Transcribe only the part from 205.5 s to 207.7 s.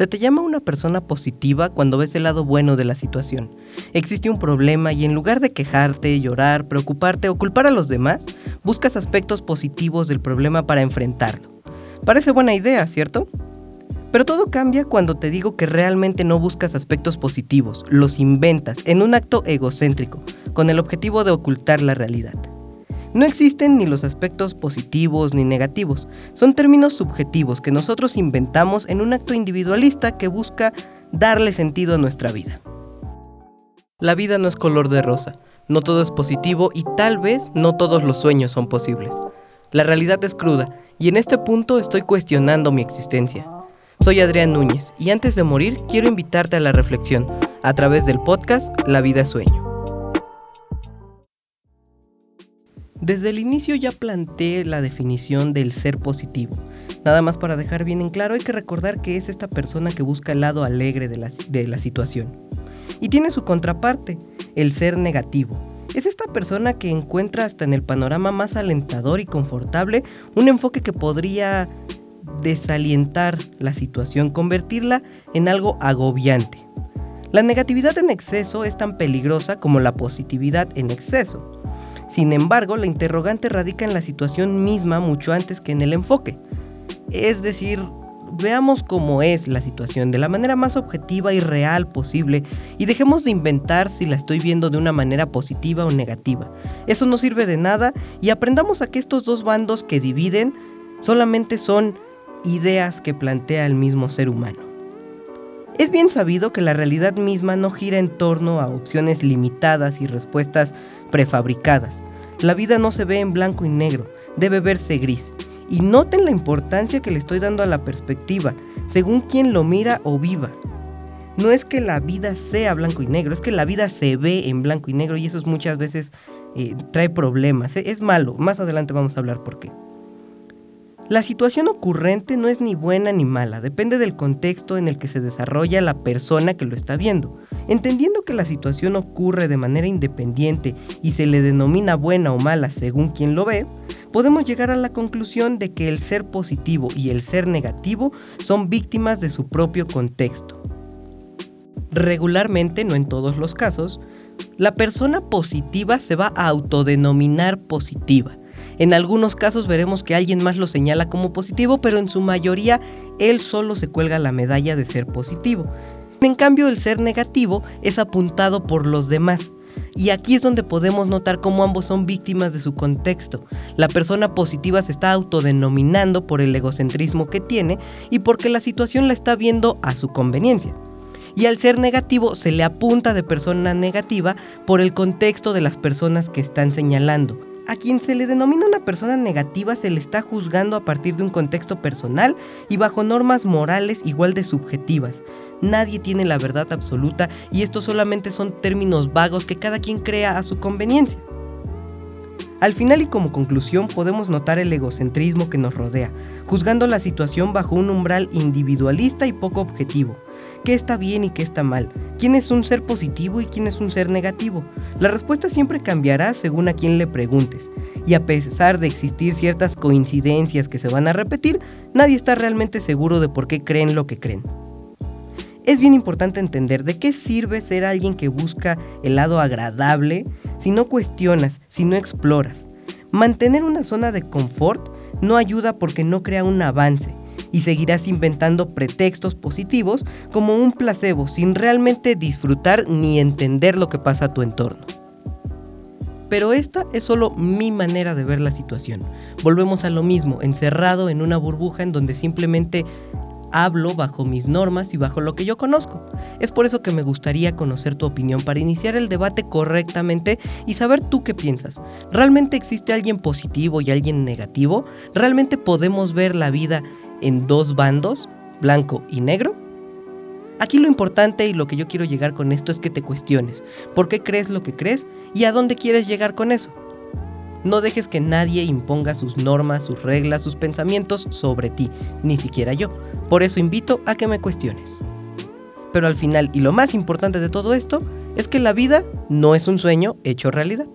nos rodea, juzgando la situación